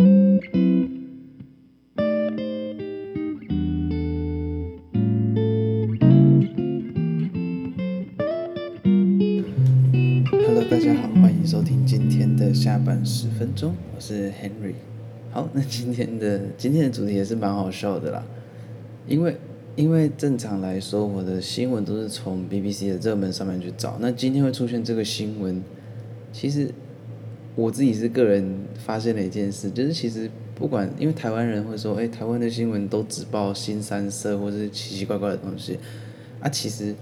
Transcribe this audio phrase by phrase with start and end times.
[0.00, 0.08] Hello，
[10.70, 14.72] 大家好，欢迎收听今天的下班十分钟，我是 Henry。
[15.32, 18.24] 好，那今天的今天的主题也是蛮好笑的啦，
[19.06, 19.36] 因为
[19.76, 25.62] 因为正常来说，我的新闻都是从 BBC 的热门上面去找，那今天会出现这个新闻，
[26.32, 26.72] 其实
[27.56, 35.78] 我自己是个人发现了一件事，就是其实不管，因为台湾人会说，哎，台湾的新闻都只报新三色或是奇奇怪怪的东西，
[36.40, 36.94] 啊，其实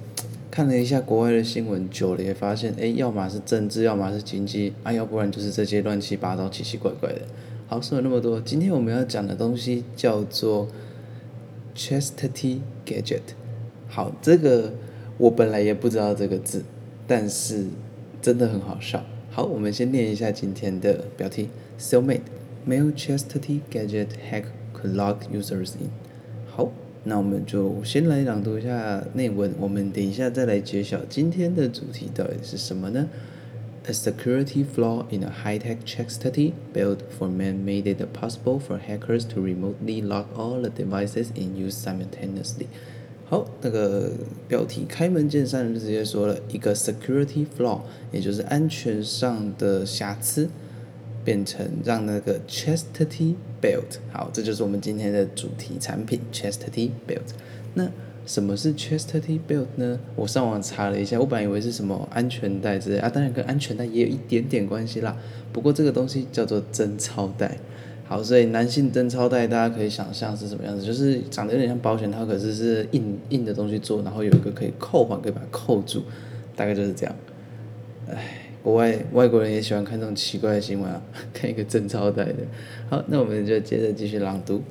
[0.51, 7.21] 看了一下国外的新闻，久了也发现，哎，要么是政治，要么是经济，啊，要不然就是这些乱七八糟、奇奇怪怪的。
[7.67, 10.67] 好，说了那么多，今天我们要讲的东西叫做
[11.77, 13.21] Chastity Gadget。
[13.87, 14.73] 好，这个
[15.19, 16.65] 我本来也不知道这个字，
[17.07, 17.67] 但是
[18.23, 19.05] 真的很好笑。
[19.38, 22.22] 好，我们先念一下今天的标题：Cellmate
[22.68, 25.90] Male Chastity Gadget Hack Could Lock Users In。
[26.48, 26.72] 好，
[27.04, 33.10] 那我们就先来朗读一下内文，我们等一下再来揭晓今天的主题到底是什么呢？
[33.86, 39.42] A security flaw in a high-tech chastity belt for men made it possible for hackers to
[39.42, 42.68] remotely lock all the devices in use simultaneously。
[43.31, 44.11] 好，那个
[44.49, 47.79] 标题开门见山就直接说了一个 security flaw，
[48.11, 50.49] 也就是安全上的瑕疵，
[51.27, 53.99] 变成让那个 chastity belt。
[54.11, 57.35] 好，这就是我们今天的主题产品 chastity belt。
[57.75, 57.91] 那
[58.25, 60.01] 什么是 chastity belt 呢？
[60.17, 65.15] 我上网查了一下，我本来以为是什么安全带之类啊，当然跟安全带也有一点点关系啦。
[65.53, 67.59] 不过这个东西叫做贞操带。
[68.09, 76.03] 好，所以男性贞操带大家可以想象是什么样子，就是长得有点像保险套，可是是硬硬的东西做，然后有一个可以扣环，可以把它扣住，
[76.57, 77.15] 大概就是这样。
[78.09, 81.03] 唉，国外外国人也喜欢看这种奇怪的新闻啊，
[81.35, 82.37] 看一个贞操带的。
[82.89, 84.63] 好，那我们就接着继续朗读。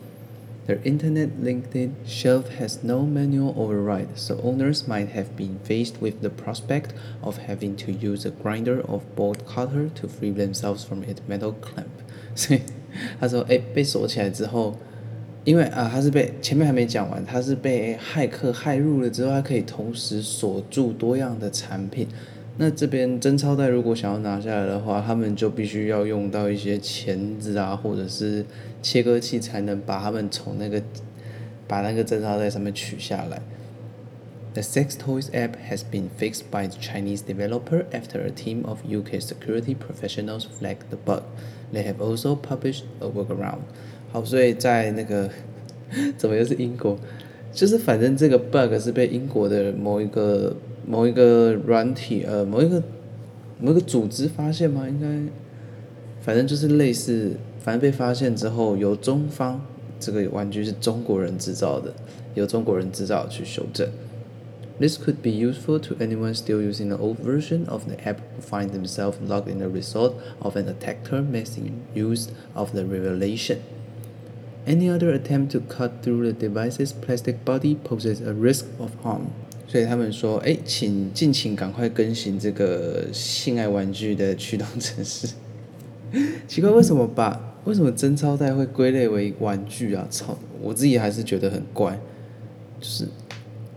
[0.65, 6.29] The internet-linked shelf has no manual override, so owners might have been faced with the
[6.29, 6.87] prospect
[7.21, 11.53] of having to use a grinder or bolt cutter to free themselves from its metal
[11.61, 11.87] clamp.
[13.19, 14.75] 他说：“哎，被锁起来之后，
[15.43, 22.07] 因为啊，他是被前面还没讲完，他是被骇客骇入了之后，他可以同时锁住多样的产品。”
[22.59, 28.43] 那这边贞操带如果想要拿下来的话，他们就必须要用到一些钳子啊，或者是
[28.81, 30.81] 切割器，才能把他们从那个
[31.67, 33.39] 把那个贞操带上面取下来。
[34.57, 39.21] The sex toys app has been fixed by the Chinese developer after a team of UK
[39.21, 41.21] security professionals flagged the bug.
[41.71, 43.59] They have also published a workaround.
[44.11, 45.29] 好，所以在那个
[46.17, 46.97] 怎么又是英国？
[47.53, 50.55] 就是反正这个 bug 是被英国的某一个。
[50.87, 52.81] 某一个软体，呃，某一个
[53.59, 54.87] 某一个组织发现吗？
[54.87, 55.05] 应该，
[56.21, 59.61] 反正就是类似，反正被发现之后，由中方
[59.99, 61.93] 这个玩具是中国人制造的，
[62.33, 63.87] 由中国人制造去修正。
[64.78, 68.70] This could be useful to anyone still using the old version of the app who find
[68.70, 73.58] themselves locked in the result of an attacker making use of the revelation.
[74.66, 79.26] Any other attempt to cut through the device's plastic body poses a risk of harm.
[79.68, 85.28] 所以他们说，哎，请敬请赶快更新这个性爱玩具的驱动程式。
[86.46, 90.06] 奇怪，为什么把为什么贞操带会归类为玩具啊？
[90.10, 91.98] 操，我自己还是觉得很怪。
[92.80, 93.06] 就是，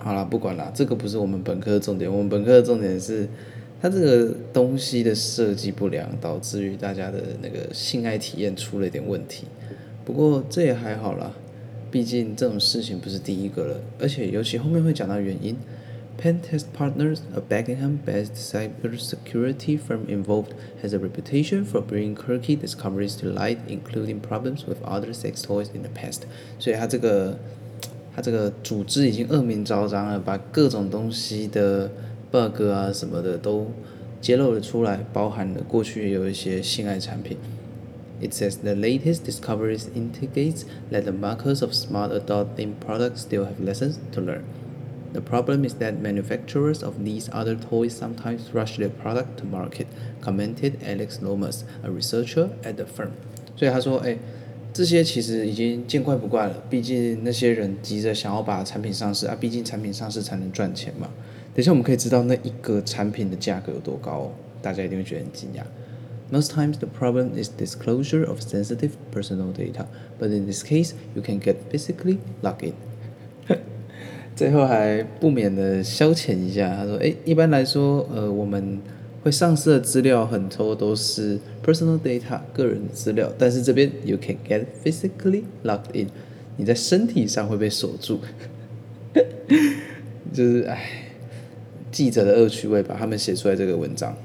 [0.03, 2.11] 好啦，不管啦，这个不是我们本科的重点。
[2.11, 3.29] 我们本科的重点是，
[3.81, 9.45] 它这个东西的设计不良，导致于大家的那个性爱体验出了一点问题。
[10.05, 11.33] 不过这也还好啦，
[11.91, 15.57] 毕竟这种事情不是第一个了，而且尤其后面会讲到原因。
[16.21, 23.57] Pentest Partners, a Beckenham-based cybersecurity firm involved, has a reputation for bringing quirky discoveries to light,
[23.67, 26.25] including problems with other sex toys in the past.
[26.59, 27.39] 所以它这个，
[28.16, 31.90] 他这个组织已经恶名昭彰了，把各种东西的
[32.32, 33.68] bug 啊什么的都
[34.22, 37.38] 揭露了出来，包含了过去也有一些性爱产品。
[38.22, 43.96] It says the latest discoveries indicates that the makers of smart adult-themed products still have lessons
[44.14, 44.44] to learn.
[45.12, 49.88] The problem is that manufacturers of these other toys sometimes rush their product to market,
[50.22, 53.12] commented Alex Lomas, a researcher at the firm.
[53.58, 54.18] 所以他说，哎，
[54.73, 56.63] 这些其实已经见怪不怪了。
[56.71, 61.09] 毕竟那些人急着想要把产品上市啊，毕竟产品上市才能赚钱嘛。
[61.55, 64.33] 等一下我们可以知道那一个产品的价格有多高哦，
[64.63, 65.63] 大家一定会觉得很惊讶。
[66.33, 69.87] Most times the problem is disclosure of sensitive personal data,
[70.21, 72.75] but in this case, you can get physically locked in.
[74.37, 78.81] 最后还不免的消遣一下，他说：“诶，一般来说，呃，我们
[79.23, 86.09] 会丧失的资料很多都是 personal data 个人资料，但是这边 you can get physically locked in，
[86.57, 88.19] 你在身体上会被锁住，
[90.33, 91.13] 就是唉，
[91.91, 94.17] 记者的恶趣味把他们写出来这个文章。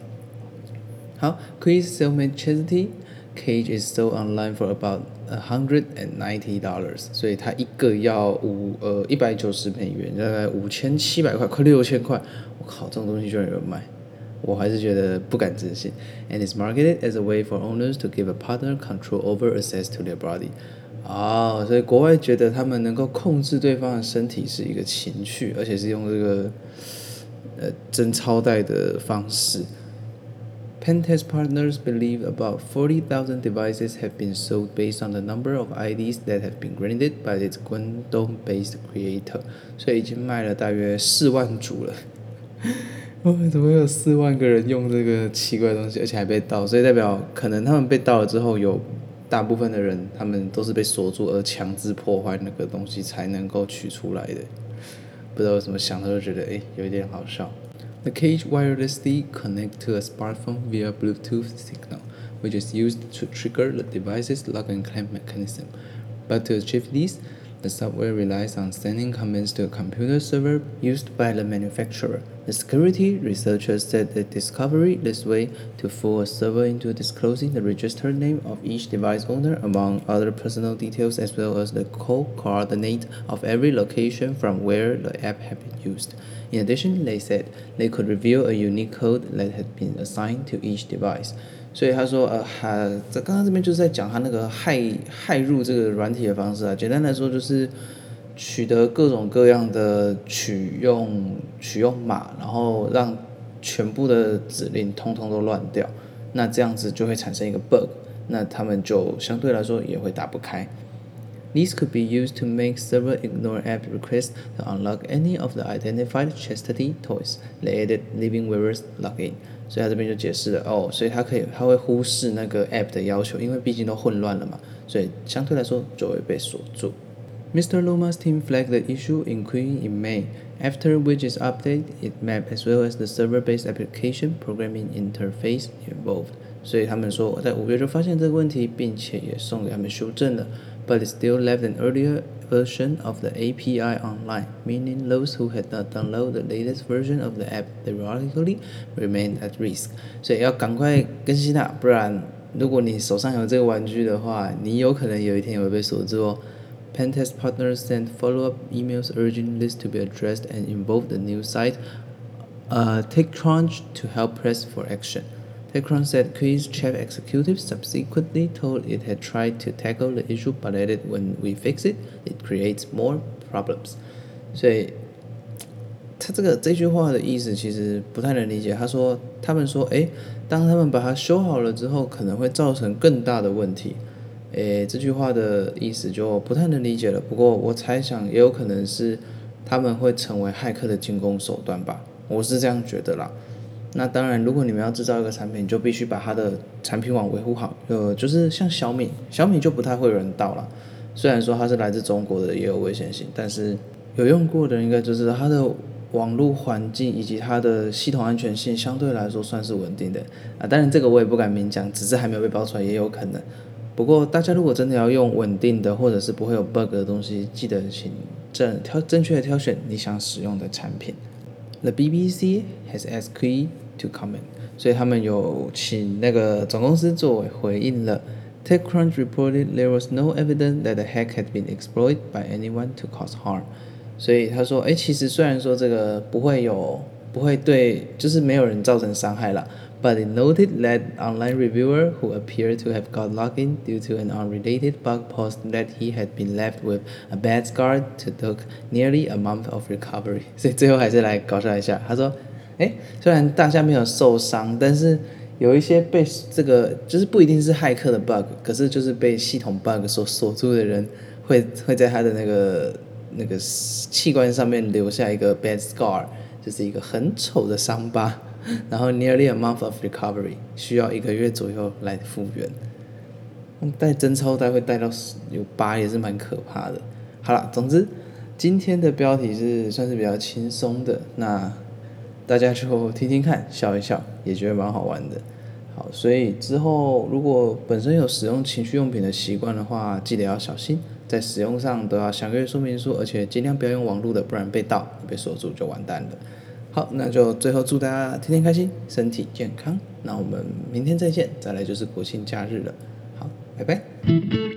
[1.17, 2.87] 好，Quiz cellmate Chastity
[3.35, 12.21] cage is sold online for about a hundred and ninety dollars，所以它一个要五呃一百九十美元，大概五千七百块，快六千块，
[12.59, 13.83] 我靠，这种东西居然有人买。
[14.42, 15.92] 我还是觉得不敢置信。
[16.30, 20.02] And it's marketed as a way for owners to give a partner control over access to
[20.02, 20.48] their body。
[21.04, 26.50] 啊，所以国外觉得他们能够控制对方的身体是一个情趣，而且是用这个
[27.58, 29.64] 呃真钞带的方式。
[30.80, 35.68] Pen test partners believe about forty thousand devices have been sold based on the number of
[35.72, 39.40] IDs that have been granted by its Guangdong-based creator。
[39.76, 41.92] 所以已经卖了大约四万组了。
[43.23, 46.67] 哦，怎么有四万个人用这个奇怪的东西，而且还被盗？
[46.67, 48.79] 所以代表可能他们被盗了之后，有
[49.27, 54.41] 大部分的人他们都是被锁住而强制破坏那个东西才能够取出来的。
[55.33, 57.51] 不知道为什么想到就觉得诶，有一点好笑。
[58.03, 62.01] The cage wirelessly connect to a smartphone via Bluetooth signal,
[62.43, 65.65] which is used to trigger the device's lock and clamp mechanism.
[66.29, 67.17] But to achieve this,
[67.65, 72.21] The software relies on sending commands to a computer server used by the manufacturer.
[72.45, 77.63] The security researchers said the discovery this way to fool a server into disclosing the
[77.63, 83.07] registered name of each device owner among other personal details as well as the co-coordinate
[83.27, 86.13] of every location from where the app had been used.
[86.51, 90.63] In addition, they said they could reveal a unique code that had been assigned to
[90.63, 91.33] each device.
[91.75, 96.73] 所以他说，呃，哈，在刚刚这边就是在讲他那个害害入这个软体的方式啊。
[96.73, 97.69] 简单来说，就是
[98.33, 103.13] 取得各种各样的取用取用码，然后让
[103.61, 105.85] 全部的指令通通都乱掉。
[106.31, 107.89] 那这样子就会产生一个 bug，
[108.29, 110.65] 那他们就相对来说也会打不开。
[111.54, 116.32] These could be used to make server ignore app requests to unlock any of the identified
[116.36, 117.38] chastity toys.
[117.60, 119.32] They added living wearers login.
[119.68, 126.92] 所以他这边就解释了哦，所以他可以，他会忽视那个 app 的要求，因为毕竟都混乱了嘛，所以相对来说就会被锁住。
[127.54, 127.82] Mr.
[127.82, 130.24] Loma's team flagged the issue in Queen in May,
[130.60, 136.30] after which is updated its map as well as the server-based application programming interface involved。
[136.62, 140.46] 所以他们说在五月就发现这个问题，并且也送给他们修正了
[140.86, 145.70] ，but it still left an earlier version of the API online, meaning those who had
[145.70, 148.58] not downloaded the latest version of the app theoretically
[148.96, 149.90] remained at risk.
[150.22, 152.22] 所以要赶快更新它，不然
[152.58, 156.38] 如果你手上有这个玩具的话，你有可能有一天也会被锁住哦。
[156.92, 161.74] Pentest partners sent follow-up emails urging this to be addressed and involved the news site,
[162.68, 165.22] uh, TechCrunch to help press for action.
[165.75, 170.73] TechCrunch said Qui's chief executive subsequently told it had tried to tackle the issue, but
[170.73, 173.19] added when we fix it, it creates more
[173.51, 173.95] problems.
[174.53, 174.93] 所以，
[176.17, 178.73] 他这个这句话的意思其实不太能理解。
[178.73, 180.07] 他说，他们说，诶，
[180.47, 183.97] 当他们把它修好了之后，可能会造成更大的问题。
[184.53, 187.19] 诶，这句话的意思就不太能理解了。
[187.19, 189.19] 不过我猜想，也有可能是
[189.65, 192.01] 他们会成为骇客的进攻手段吧。
[192.29, 193.29] 我是这样觉得啦。
[193.97, 196.51] 那当然，如果你们要制造一个产品，就必须把它的
[196.83, 197.73] 产品网维护好。
[197.87, 200.67] 呃，就是像小米，小米就不太会有人盗了。
[201.15, 203.77] 虽然说它是来自中国的，也有危险性，但是
[204.17, 205.65] 有用过的人应该就知道它的
[206.11, 210.19] 网络环境以及它的系统安全性相对来说算是稳定的。
[210.59, 213.41] 啊，当然这个我也不敢明讲，只是还没有被爆出来，也有可能。
[213.95, 218.11] 不过大家如果真的要用稳定的或者是不会有 bug 的东西，记得请
[218.51, 221.15] 正挑正确的挑选你想使用的产品。
[221.81, 223.67] The BBC has asked Qui
[223.98, 224.40] to comment，
[224.76, 228.20] 所以他们有请那个总公司作为回应了。
[228.62, 233.32] TechCrunch reported there was no evidence that the hack had been exploited by anyone to cause
[233.42, 233.62] harm。
[234.18, 239.66] 所以他说，哎，其实虽然说这个不会有，不会对，就是没有人造成伤害了。
[240.02, 244.30] But it noted that online reviewer who appeared to have got logged in due to an
[244.30, 247.00] unrelated bug post that he had been left with
[247.30, 248.58] a bad scar to took
[248.90, 250.42] nearly a month of recovery。
[250.56, 252.30] 所以最后还是来搞笑一下，他说。
[252.77, 255.17] 诶，虽然大家没有受伤，但是
[255.59, 261.07] 有一些被这个就是不一定是骇客的 bug，可是就是被系统 bug 所锁住的人，
[261.45, 262.93] 会会在他的那个
[263.37, 266.25] 那个器官上面留下一个 bad scar，
[266.61, 268.41] 就是一个很丑的伤疤，
[268.89, 272.69] 然后 nearly a month of recovery，需要一个月左右来复原。
[273.97, 275.09] 带真钞带会带到
[275.51, 276.99] 有疤也是蛮可怕的。
[277.41, 278.05] 好了，总之
[278.57, 281.71] 今天的标题是算是比较轻松的，那。
[282.47, 285.35] 大家就听听看， 笑一笑，也觉得蛮好玩的。
[285.95, 296.29] 好，所以之后如果本身有使用情趣用品的习惯的话，记得要小心，在使用上都要详阅说明书，而且尽量不要用网络的，不然被盗、被锁住就完蛋了。
[296.91, 299.97] 好，那就最后祝大家天天开心，身体健康。
[300.23, 302.93] 那我们明天再见，再来就是国庆假日了。
[303.37, 304.74] 好，拜拜。